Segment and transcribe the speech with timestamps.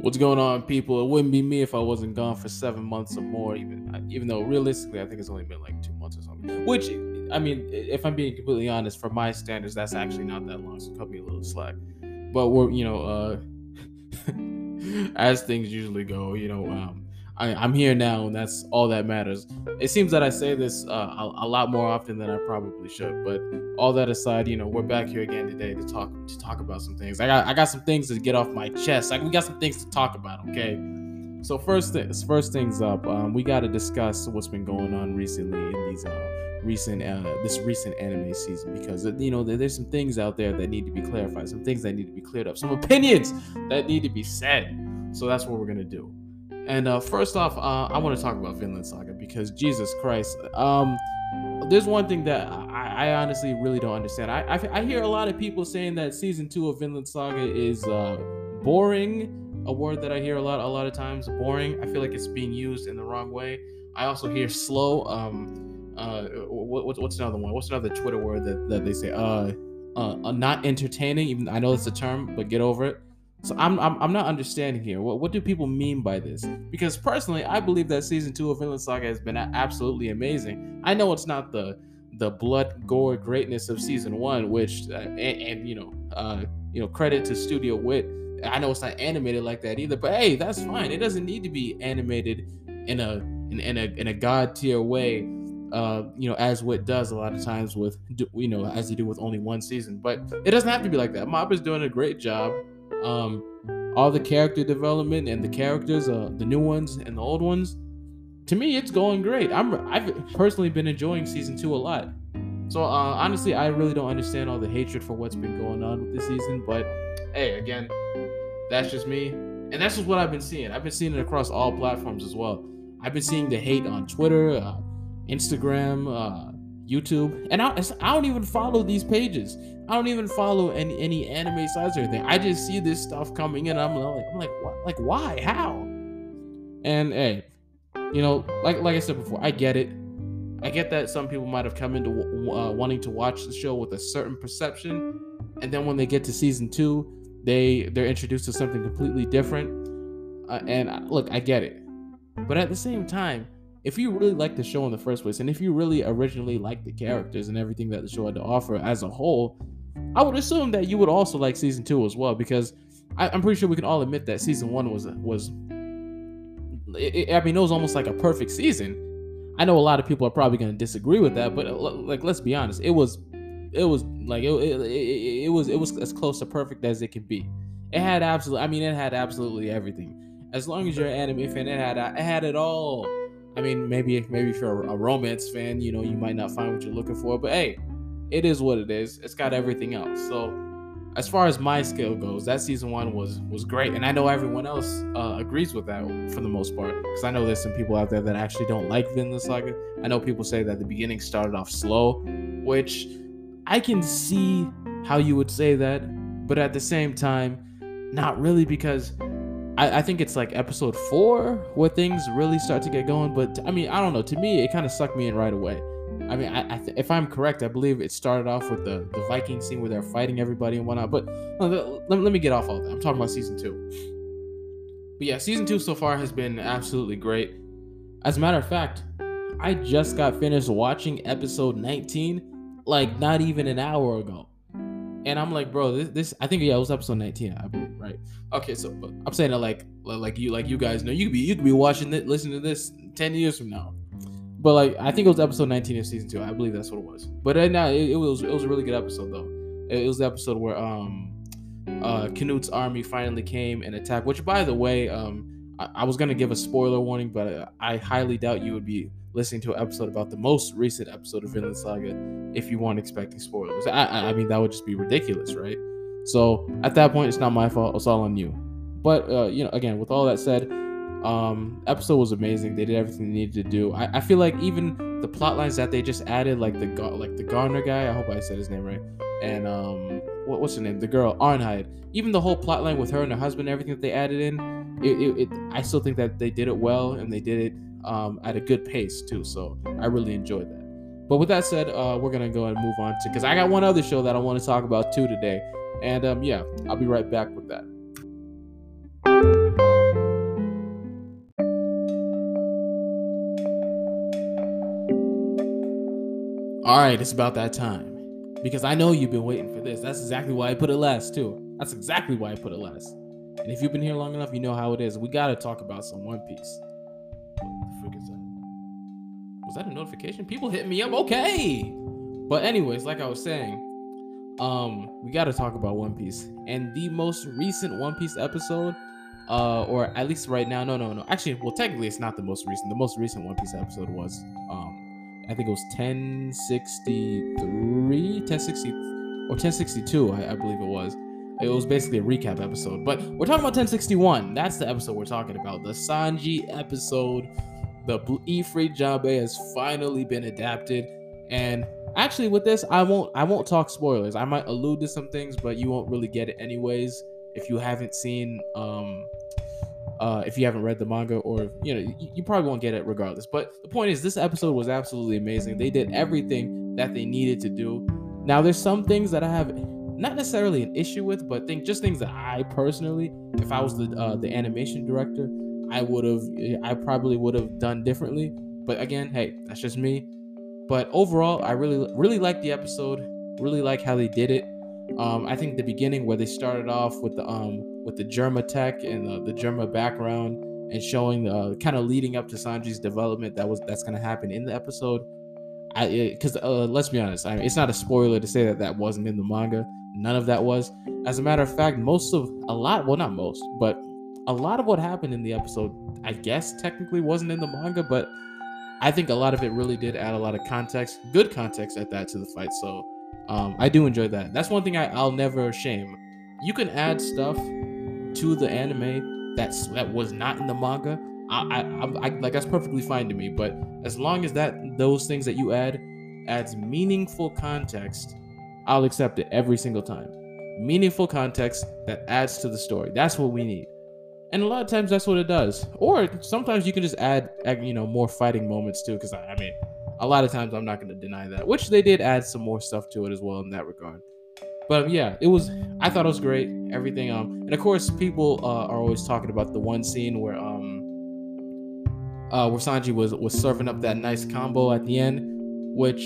[0.00, 1.02] What's going on, people?
[1.02, 3.56] It wouldn't be me if I wasn't gone for seven months or more.
[3.56, 6.64] Even even though realistically, I think it's only been like two months or something.
[6.66, 6.88] Which,
[7.32, 10.78] I mean, if I'm being completely honest, for my standards, that's actually not that long.
[10.78, 11.74] So cut me a little slack.
[12.32, 13.40] But we're you know, uh,
[15.16, 17.07] as things usually go, you know, um,
[17.38, 19.46] I, am here now, and that's all that matters.
[19.78, 22.88] It seems that I say this uh, a, a, lot more often than I probably
[22.88, 23.24] should.
[23.24, 23.40] But
[23.78, 26.82] all that aside, you know, we're back here again today to talk to talk about
[26.82, 27.20] some things.
[27.20, 29.12] I got I got some things to get off my chest.
[29.12, 30.48] Like we got some things to talk about.
[30.48, 30.78] Okay.
[31.42, 35.14] So first things first things up, um, we got to discuss what's been going on
[35.14, 39.76] recently in these uh, recent uh, this recent anime season because uh, you know there's
[39.76, 42.20] some things out there that need to be clarified, some things that need to be
[42.20, 43.32] cleared up, some opinions
[43.68, 44.76] that need to be said.
[45.12, 46.12] So that's what we're gonna do.
[46.68, 50.36] And uh, first off, uh, I want to talk about Vinland Saga because Jesus Christ,
[50.52, 50.98] um,
[51.70, 54.30] there's one thing that I, I honestly really don't understand.
[54.30, 57.40] I, I, I hear a lot of people saying that season two of Vinland Saga
[57.40, 58.18] is uh,
[58.62, 59.34] boring.
[59.66, 61.26] A word that I hear a lot a lot of times.
[61.26, 61.82] Boring.
[61.82, 63.60] I feel like it's being used in the wrong way.
[63.96, 65.04] I also hear slow.
[65.04, 67.52] Um, uh, what, what's another one?
[67.52, 69.10] What's another Twitter word that, that they say?
[69.10, 69.52] Uh,
[69.96, 71.28] uh, not entertaining.
[71.28, 73.00] Even I know it's a term, but get over it.
[73.42, 75.00] So I'm, I'm I'm not understanding here.
[75.00, 76.44] What what do people mean by this?
[76.70, 80.80] Because personally, I believe that season two of Vinland Saga has been absolutely amazing.
[80.84, 81.78] I know it's not the
[82.18, 86.80] the blood gore greatness of season one, which uh, and, and, you know uh you
[86.80, 88.06] know credit to Studio Wit.
[88.44, 90.90] I know it's not animated like that either, but hey, that's fine.
[90.90, 92.52] It doesn't need to be animated
[92.86, 93.14] in a
[93.50, 95.28] in, in a in a god tier way.
[95.70, 97.98] Uh, you know, as Wit does a lot of times with,
[98.32, 99.98] you know, as they do with only one season.
[99.98, 101.28] But it doesn't have to be like that.
[101.28, 102.54] Mob is doing a great job
[103.04, 107.42] um, all the character development and the characters, uh, the new ones and the old
[107.42, 107.76] ones.
[108.46, 109.52] To me, it's going great.
[109.52, 112.08] I'm I've personally been enjoying season two a lot.
[112.68, 116.00] So uh, honestly, I really don't understand all the hatred for what's been going on
[116.02, 116.64] with this season.
[116.66, 116.86] But
[117.34, 117.88] hey, again,
[118.70, 120.70] that's just me, and that's just what I've been seeing.
[120.70, 122.64] I've been seeing it across all platforms as well.
[123.02, 124.76] I've been seeing the hate on Twitter, uh,
[125.28, 126.52] Instagram, uh,
[126.86, 127.70] YouTube, and I,
[128.00, 129.56] I don't even follow these pages.
[129.88, 132.22] I don't even follow any any anime sites or anything.
[132.26, 133.78] I just see this stuff coming in.
[133.78, 134.74] I'm like, I'm like, what?
[134.84, 135.40] Like, why?
[135.42, 135.80] How?
[136.84, 137.46] And hey,
[138.12, 139.88] you know, like like I said before, I get it.
[140.62, 143.74] I get that some people might have come into uh, wanting to watch the show
[143.76, 145.18] with a certain perception,
[145.62, 149.88] and then when they get to season two, they they're introduced to something completely different.
[150.50, 151.78] Uh, and uh, look, I get it,
[152.46, 153.46] but at the same time
[153.84, 156.58] if you really like the show in the first place, and if you really originally
[156.58, 159.58] like the characters and everything that the show had to offer as a whole,
[160.16, 162.72] I would assume that you would also like season two as well, because
[163.16, 165.50] I, am pretty sure we can all admit that season one was was.
[166.94, 169.04] It, I mean, it was almost like a perfect season.
[169.58, 171.74] I know a lot of people are probably going to disagree with that, but uh,
[171.74, 173.18] like, let's be honest, it was,
[173.72, 177.02] it was like it, it, it, it was it was as close to perfect as
[177.02, 177.48] it could be.
[177.92, 180.14] It had absolutely, I mean, it had absolutely everything.
[180.52, 183.06] As long as you're an anime fan, it had it had it all
[183.58, 186.72] I mean, maybe maybe if you're a, romance fan, you know, you might not find
[186.72, 187.76] what you're looking for, but hey,
[188.30, 189.18] it is what it is.
[189.18, 190.20] It's got everything else.
[190.28, 190.52] So,
[191.16, 194.28] as far as my scale goes, that season one was was great, and I know
[194.28, 196.94] everyone else uh, agrees with that for the most part.
[196.96, 199.74] Because I know there's some people out there that actually don't like Vinland Saga.
[200.02, 202.20] I know people say that the beginning started off slow,
[202.62, 203.06] which
[203.66, 204.68] I can see
[205.04, 207.64] how you would say that, but at the same time,
[208.12, 209.12] not really because
[209.78, 213.34] I, I think it's like episode four where things really start to get going.
[213.34, 214.22] But I mean, I don't know.
[214.22, 215.80] To me, it kind of sucked me in right away.
[216.28, 219.08] I mean, I, I th- if I'm correct, I believe it started off with the,
[219.12, 221.10] the Viking scene where they're fighting everybody and whatnot.
[221.10, 221.26] But
[221.58, 222.90] let, let me get off all that.
[222.90, 223.74] I'm talking about season two.
[225.18, 227.54] But yeah, season two so far has been absolutely great.
[228.24, 229.02] As a matter of fact,
[229.60, 234.48] I just got finished watching episode 19 like not even an hour ago.
[234.74, 237.98] And I'm like, bro, this, this I think yeah, it was episode 19, I believe,
[237.98, 238.18] right?
[238.52, 238.90] Okay, so
[239.26, 241.64] I'm saying that like like you like you guys know you could be you could
[241.64, 243.94] be watching it, listening to this 10 years from now.
[244.60, 246.42] But like I think it was episode 19 of season two.
[246.42, 247.26] I believe that's what it was.
[247.26, 249.48] But right now it, it was it was a really good episode though.
[249.88, 251.32] It, it was the episode where um
[252.02, 254.26] uh Canute's army finally came and attacked.
[254.26, 257.94] Which by the way, um I, I was gonna give a spoiler warning, but I,
[257.94, 261.44] I highly doubt you would be listening to an episode about the most recent episode
[261.44, 262.16] of Vinland Saga
[262.54, 263.86] if you weren't expecting spoilers.
[263.86, 265.76] I, I mean, that would just be ridiculous, right?
[266.24, 267.94] So at that point, it's not my fault.
[267.94, 268.50] It's all on you.
[269.02, 270.68] But uh, you know, again, with all that said,
[271.24, 272.76] um, episode was amazing.
[272.76, 273.92] They did everything they needed to do.
[273.92, 277.36] I, I feel like even the plot lines that they just added, like the like
[277.36, 278.08] the Gardar guy.
[278.08, 279.00] I hope I said his name right.
[279.42, 281.00] And um, what, what's her name?
[281.00, 281.86] The girl Arnheid.
[282.12, 284.58] Even the whole plot line with her and her husband, everything that they added in,
[285.02, 287.72] it, it, it I still think that they did it well and they did it
[288.04, 289.44] um, at a good pace too.
[289.44, 291.28] So I really enjoyed that.
[291.28, 293.68] But with that said, uh, we're gonna go and move on to because I got
[293.68, 295.60] one other show that I want to talk about too today,
[296.02, 297.84] and um, yeah, I'll be right back with that.
[306.88, 308.54] All right, it's about that time.
[308.62, 310.00] Because I know you've been waiting for this.
[310.00, 311.76] That's exactly why I put it last, too.
[311.78, 313.10] That's exactly why I put it last.
[313.58, 315.18] And if you've been here long enough, you know how it is.
[315.18, 316.80] We gotta talk about some One Piece.
[317.60, 318.38] What the frick is that?
[319.66, 320.46] Was that a notification?
[320.46, 321.12] People hit me up.
[321.12, 321.92] Okay.
[322.48, 326.48] But anyways, like I was saying, um, we gotta talk about One Piece.
[326.68, 328.96] And the most recent One Piece episode,
[329.50, 331.26] uh, or at least right now, no, no, no.
[331.28, 332.88] Actually, well, technically, it's not the most recent.
[332.88, 334.97] The most recent One Piece episode was, um,
[335.48, 341.16] I think it was 1063, 1060, or 1062, I, I believe it was.
[341.60, 343.04] It was basically a recap episode.
[343.04, 344.54] But we're talking about 1061.
[344.54, 345.82] That's the episode we're talking about.
[345.82, 347.48] The Sanji episode.
[348.06, 351.06] The Ifrit Jambe has finally been adapted.
[351.50, 351.84] And
[352.16, 354.36] actually with this, I won't I won't talk spoilers.
[354.36, 357.24] I might allude to some things, but you won't really get it anyways
[357.54, 359.26] if you haven't seen um
[360.20, 362.94] uh, if you haven't read the manga or you know you, you, probably won't get
[362.94, 363.46] it regardless.
[363.46, 365.78] But the point is this episode was absolutely amazing.
[365.78, 368.06] They did everything that they needed to do.
[368.44, 369.74] Now there's some things that i have
[370.18, 373.96] not necessarily an issue with but think just things that i personally if i was
[373.96, 375.48] the uh, the animation director
[375.92, 376.40] i would have
[376.82, 378.52] i probably would have done differently.
[378.54, 380.26] But again hey that's just me.
[380.88, 383.24] But overall i really really like the episode.
[383.60, 384.64] Really like how they did it.
[385.18, 388.66] Um, I think the beginning where they started off with the um with the Germa
[388.66, 392.56] tech and the, the Germa background and showing the uh, kind of leading up to
[392.56, 395.20] Sanji's development that was that's gonna happen in the episode.
[395.94, 398.78] I because uh, let's be honest, I mean, it's not a spoiler to say that
[398.78, 399.86] that wasn't in the manga.
[400.14, 400.90] None of that was.
[401.26, 403.98] As a matter of fact, most of a lot, well, not most, but
[404.46, 405.92] a lot of what happened in the episode,
[406.24, 408.26] I guess technically wasn't in the manga, but
[409.02, 411.98] I think a lot of it really did add a lot of context, good context
[411.98, 412.72] at that to the fight.
[412.80, 413.06] So
[413.48, 414.54] um, I do enjoy that.
[414.54, 416.16] That's one thing I, I'll never shame.
[416.62, 417.58] You can add stuff
[418.34, 421.18] to the anime that's that was not in the manga.
[421.50, 423.48] I, I, I, like that's perfectly fine to me.
[423.48, 426.00] But as long as that those things that you add
[426.46, 428.34] adds meaningful context,
[428.86, 430.30] I'll accept it every single time.
[430.80, 433.10] Meaningful context that adds to the story.
[433.14, 433.86] That's what we need.
[434.52, 435.86] And a lot of times that's what it does.
[435.96, 437.50] Or sometimes you can just add,
[437.82, 439.14] you know, more fighting moments too.
[439.14, 439.72] Because I, I mean,
[440.20, 442.62] a lot of times I'm not going to deny that, which they did add some
[442.62, 444.22] more stuff to it as well in that regard.
[444.88, 445.70] But yeah, it was.
[446.00, 446.70] I thought it was great.
[446.92, 447.30] Everything.
[447.30, 452.04] Um, and of course, people uh, are always talking about the one scene where um,
[452.50, 455.40] uh, where Sanji was was serving up that nice combo at the end,
[455.94, 456.20] which,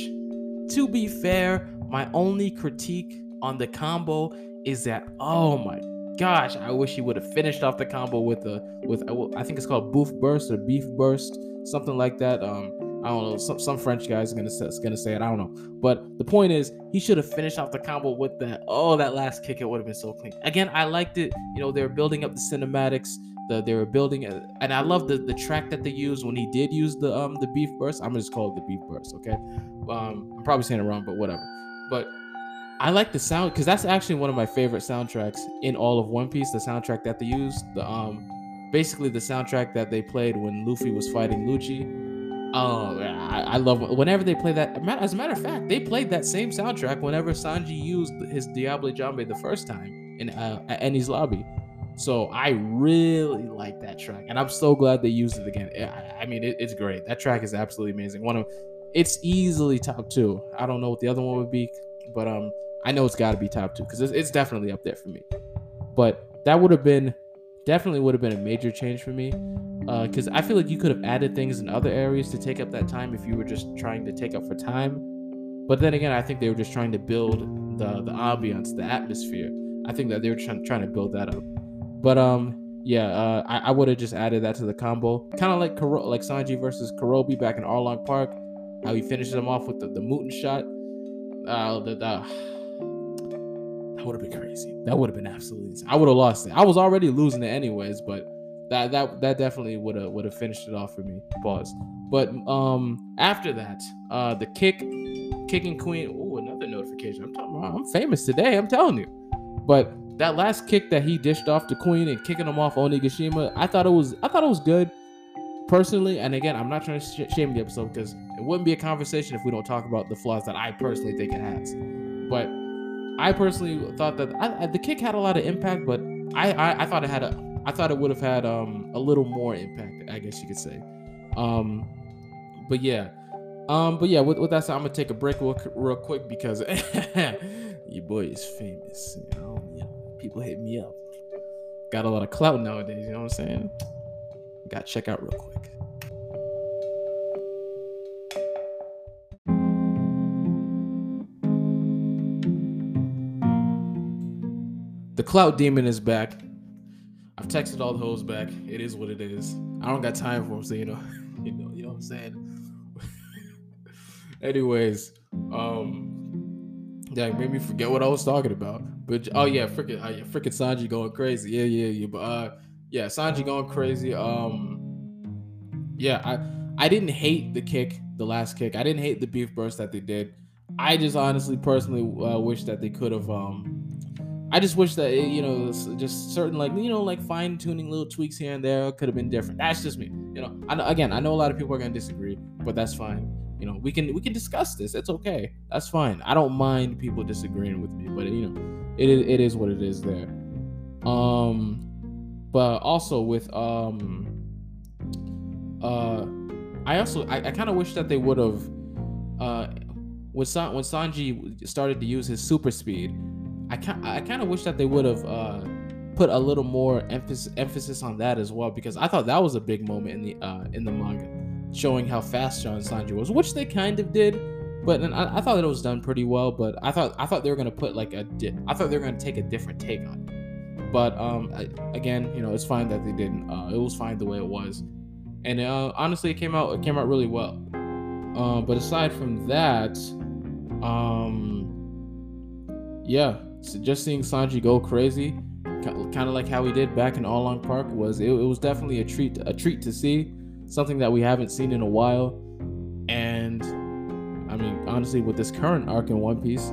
[0.74, 4.32] to be fair, my only critique on the combo
[4.64, 5.80] is that oh my
[6.16, 9.02] gosh, I wish he would have finished off the combo with a with
[9.36, 12.42] I think it's called Bœuf Burst or beef burst, something like that.
[12.42, 12.72] Um,
[13.04, 13.36] I don't know.
[13.36, 15.22] Some some French guy's gonna say, gonna say it.
[15.22, 15.78] I don't know.
[15.80, 18.62] But the point is, he should have finished off the combo with that.
[18.68, 19.60] Oh, that last kick!
[19.60, 20.32] It would have been so clean.
[20.42, 21.32] Again, I liked it.
[21.54, 23.08] You know, they were building up the cinematics.
[23.48, 26.46] The, they were building and I love the the track that they used when he
[26.52, 28.00] did use the um the beef burst.
[28.00, 29.14] I'm gonna just call it the beef burst.
[29.16, 29.32] Okay.
[29.90, 31.42] Um, I'm probably saying it wrong, but whatever.
[31.90, 32.08] But
[32.78, 36.06] I like the sound because that's actually one of my favorite soundtracks in all of
[36.06, 36.52] One Piece.
[36.52, 38.28] The soundtrack that they used, the um,
[38.72, 41.84] basically the soundtrack that they played when Luffy was fighting Lucci
[42.54, 44.78] Oh, I, I love whenever they play that.
[45.00, 48.92] As a matter of fact, they played that same soundtrack whenever Sanji used his Diable
[48.92, 51.44] Jambe the first time in uh, at Enies Lobby.
[51.96, 55.70] So I really like that track, and I'm so glad they used it again.
[55.76, 57.06] I, I mean, it, it's great.
[57.06, 58.22] That track is absolutely amazing.
[58.22, 58.46] One of
[58.94, 60.42] it's easily top two.
[60.58, 61.72] I don't know what the other one would be,
[62.14, 62.52] but um,
[62.84, 65.08] I know it's got to be top two because it's, it's definitely up there for
[65.08, 65.22] me.
[65.94, 67.14] But that would have been
[67.64, 69.30] definitely would have been a major change for me
[70.06, 72.60] because uh, I feel like you could have added things in other areas to take
[72.60, 75.66] up that time if you were just trying to take up for time.
[75.68, 77.40] But then again, I think they were just trying to build
[77.78, 79.50] the the ambiance, the atmosphere.
[79.86, 81.42] I think that they were trying trying to build that up.
[82.02, 85.52] But um, yeah, uh, I, I would have just added that to the combo, kind
[85.52, 88.34] of like Karo- like Sanji versus Kuroobi back in Arlong Park,
[88.84, 90.64] how he finishes them off with the the Mouton Shot.
[91.46, 92.24] Uh, the, the
[94.02, 94.82] that would have been crazy.
[94.84, 95.70] That would have been absolutely.
[95.70, 95.88] Insane.
[95.88, 96.52] I would have lost it.
[96.52, 98.26] I was already losing it anyways, but
[98.68, 101.20] that that that definitely would have would have finished it off for me.
[101.42, 101.72] Pause.
[102.10, 103.80] But um after that,
[104.10, 104.80] uh the kick,
[105.48, 106.16] kicking Queen.
[106.18, 107.22] Oh, another notification.
[107.22, 107.62] I'm talking.
[107.64, 108.56] I'm famous today.
[108.58, 109.06] I'm telling you.
[109.66, 113.52] But that last kick that he dished off to Queen and kicking him off Onigashima,
[113.54, 114.90] I thought it was I thought it was good
[115.68, 116.18] personally.
[116.18, 118.76] And again, I'm not trying to sh- shame the episode because it wouldn't be a
[118.76, 121.74] conversation if we don't talk about the flaws that I personally think it has.
[122.28, 122.48] But
[123.18, 126.00] I personally thought that I, the kick had a lot of impact, but
[126.34, 128.98] I, I, I thought it had a I thought it would have had um a
[128.98, 130.82] little more impact, I guess you could say.
[131.36, 131.88] Um,
[132.68, 133.10] but yeah,
[133.68, 136.28] um, but yeah, with, with that said, I'm gonna take a break real, real quick
[136.28, 136.60] because
[137.88, 139.16] your boy is famous.
[139.16, 140.94] You know, know, people hit me up.
[141.90, 143.06] Got a lot of clout nowadays.
[143.06, 143.70] You know what I'm saying?
[144.68, 145.70] Got to check out real quick.
[155.22, 156.32] The clout demon is back.
[157.38, 158.48] I've texted all the hoes back.
[158.66, 159.54] It is what it is.
[159.80, 160.98] I don't got time for them, so you know,
[161.44, 162.96] you know, you know what I'm saying.
[164.42, 165.12] Anyways,
[165.52, 168.82] um, yeah, made me forget what I was talking about.
[169.06, 171.52] But oh yeah, freaking, yeah, freaking Sanji going crazy.
[171.52, 172.06] Yeah, yeah, yeah.
[172.08, 172.54] But uh,
[172.90, 174.12] yeah, Sanji going crazy.
[174.14, 174.80] Um,
[175.96, 178.74] yeah, I I didn't hate the kick, the last kick.
[178.74, 180.34] I didn't hate the beef burst that they did.
[180.80, 183.30] I just honestly, personally, uh, wish that they could have.
[183.30, 183.81] Um,
[184.52, 187.88] I just wish that it, you know, just certain like you know, like fine tuning
[187.88, 189.56] little tweaks here and there could have been different.
[189.58, 190.10] That's just me.
[190.34, 192.74] You know, I know, again, I know a lot of people are gonna disagree, but
[192.74, 193.34] that's fine.
[193.58, 194.94] You know, we can we can discuss this.
[194.94, 195.54] It's okay.
[195.70, 196.20] That's fine.
[196.22, 199.70] I don't mind people disagreeing with me, but you know, it is it is what
[199.70, 200.28] it is there.
[201.06, 201.88] Um,
[202.52, 204.28] but also with um,
[205.82, 206.26] uh,
[206.84, 208.62] I also I, I kind of wish that they would have
[209.40, 209.68] uh
[210.32, 213.14] when San, when Sanji started to use his super speed,
[213.72, 215.62] I kind I kind of wish that they would have uh,
[216.14, 219.54] put a little more emphasis emphasis on that as well because I thought that was
[219.54, 221.26] a big moment in the uh, in the manga,
[221.74, 224.38] showing how fast John Sanji was, which they kind of did.
[224.84, 226.52] But I, I thought it was done pretty well.
[226.52, 228.98] But I thought I thought they were gonna put like a di- I thought they
[228.98, 230.92] were gonna take a different take on it.
[230.92, 233.48] But um, I, again, you know, it's fine that they didn't.
[233.48, 234.82] Uh, it was fine the way it was,
[235.46, 237.58] and uh, honestly, it came out it came out really well.
[238.36, 239.96] Uh, but aside from that,
[240.82, 241.62] um,
[243.06, 245.30] yeah, so just seeing Sanji go crazy,
[245.84, 249.00] kind of like how he did back in Arlong Park, was it, it was definitely
[249.00, 250.32] a treat a treat to see,
[250.66, 252.38] something that we haven't seen in a while,
[253.08, 253.62] and
[254.50, 256.72] I mean honestly, with this current arc in One Piece,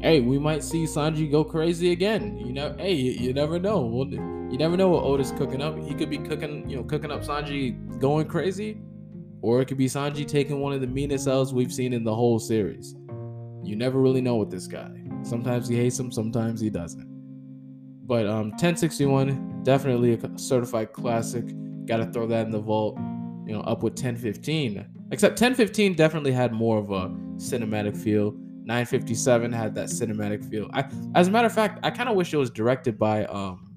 [0.00, 2.36] hey, we might see Sanji go crazy again.
[2.38, 3.80] You know, hey, you, you never know.
[3.80, 5.78] Well, you never know what Oda's cooking up.
[5.78, 8.78] He could be cooking, you know, cooking up Sanji going crazy,
[9.42, 12.14] or it could be Sanji taking one of the meanest L's we've seen in the
[12.14, 12.94] whole series.
[13.64, 15.05] You never really know with this guy.
[15.26, 17.06] Sometimes he hates him, sometimes he doesn't.
[18.06, 21.44] But um, 1061, definitely a certified classic.
[21.86, 22.96] Got to throw that in the vault.
[23.46, 24.86] You know, up with 1015.
[25.10, 28.32] Except 1015 definitely had more of a cinematic feel.
[28.64, 30.68] 957 had that cinematic feel.
[30.72, 33.76] I, as a matter of fact, I kind of wish it was directed by um,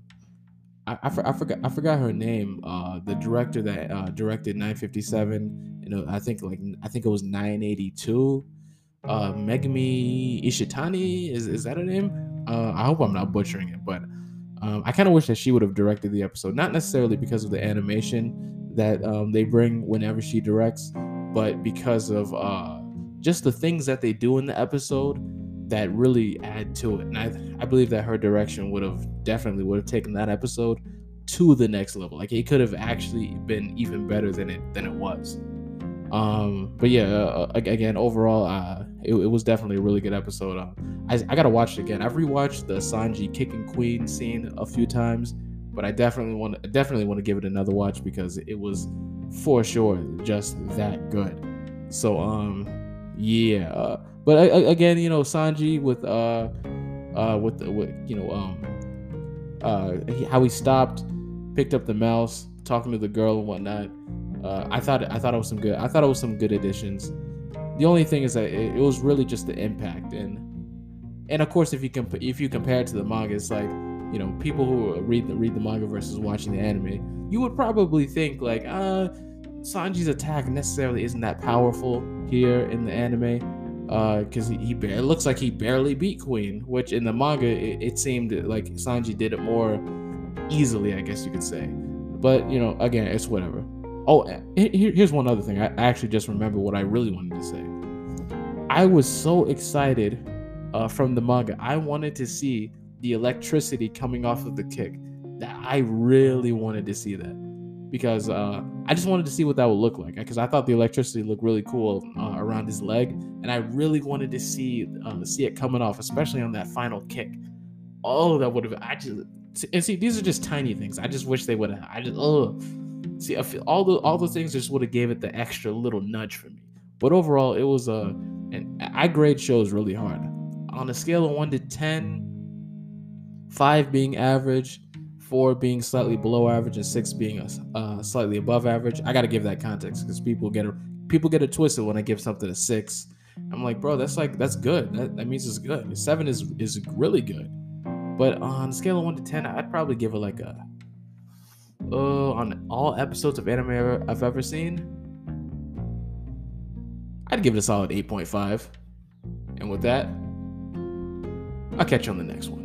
[0.87, 2.59] I, I, I, forgot I forgot her name.
[2.63, 5.81] Uh, the director that uh, directed 957.
[5.83, 8.45] You know, I think like I think it was 982
[9.05, 12.11] uh Megumi Ishitani is is that her name?
[12.47, 14.01] Uh, I hope I'm not butchering it, but
[14.61, 17.43] um, I kind of wish that she would have directed the episode, not necessarily because
[17.43, 20.91] of the animation that um, they bring whenever she directs,
[21.33, 22.79] but because of uh,
[23.19, 25.17] just the things that they do in the episode
[25.69, 27.01] that really add to it.
[27.01, 27.25] And I,
[27.61, 30.79] I believe that her direction would have definitely would have taken that episode
[31.27, 32.17] to the next level.
[32.17, 35.39] Like it could have actually been even better than it than it was.
[36.11, 40.57] Um, but yeah, uh, again, overall, uh, it, it, was definitely a really good episode.
[40.57, 42.01] Um, I, I gotta watch it again.
[42.01, 45.33] I've rewatched the Sanji kicking Queen scene a few times,
[45.73, 48.87] but I definitely want definitely want to give it another watch because it was
[49.43, 51.39] for sure just that good.
[51.89, 52.67] So um,
[53.17, 53.71] yeah.
[53.71, 56.49] Uh, but I, again, you know, Sanji with uh,
[57.15, 61.03] uh, with with you know um, uh, how he stopped,
[61.55, 63.89] picked up the mouse, talking to the girl and whatnot
[64.43, 65.75] uh, I thought I thought it was some good.
[65.75, 67.11] I thought it was some good additions.
[67.79, 70.45] The only thing is that it, it was really just the impact and
[71.29, 73.69] and of course if you comp- if you compare it to the manga, it's like
[74.11, 77.55] you know people who read the read the manga versus watching the anime, you would
[77.55, 79.09] probably think like uh
[79.61, 83.39] Sanji's attack necessarily isn't that powerful here in the anime
[83.87, 87.47] because uh, he, he it looks like he barely beat Queen, which in the manga
[87.47, 89.81] it, it, seemed like Sanji did it more
[90.49, 91.65] easily, I guess you could say.
[91.67, 93.63] But you know, again, it's whatever.
[94.07, 95.61] Oh, here's one other thing.
[95.61, 97.63] I actually just remember what I really wanted to say.
[98.69, 100.23] I was so excited
[100.73, 101.55] uh, from the manga.
[101.59, 102.71] I wanted to see
[103.01, 104.95] the electricity coming off of the kick.
[105.39, 109.55] That I really wanted to see that because uh, I just wanted to see what
[109.55, 110.15] that would look like.
[110.15, 114.01] Because I thought the electricity looked really cool uh, around his leg, and I really
[114.01, 117.31] wanted to see uh, see it coming off, especially on that final kick.
[118.03, 118.75] Oh, that would have.
[118.81, 119.25] I just
[119.73, 120.99] and see these are just tiny things.
[120.99, 121.87] I just wish they would have.
[121.89, 122.59] I just oh
[123.19, 126.37] See, all the all those things just would have gave it the extra little nudge
[126.37, 126.61] for me.
[126.99, 128.15] But overall, it was a
[128.51, 130.21] and I grade shows really hard.
[130.71, 134.81] On a scale of one to 10, five being average,
[135.19, 137.39] four being slightly below average, and six being
[137.75, 139.01] uh, slightly above average.
[139.05, 140.75] I got to give that context because people get a
[141.07, 143.07] people get it twisted when I give something a six.
[143.51, 144.93] I'm like, bro, that's like that's good.
[144.93, 145.97] That, that means it's good.
[145.97, 147.49] Seven is is really good.
[148.17, 150.55] But on a scale of one to ten, I'd probably give it like a
[151.91, 154.98] uh, on all episodes of anime I've ever seen,
[157.29, 158.67] I'd give it a solid 8.5.
[159.59, 160.07] And with that,
[161.79, 162.58] I'll catch you on the next one.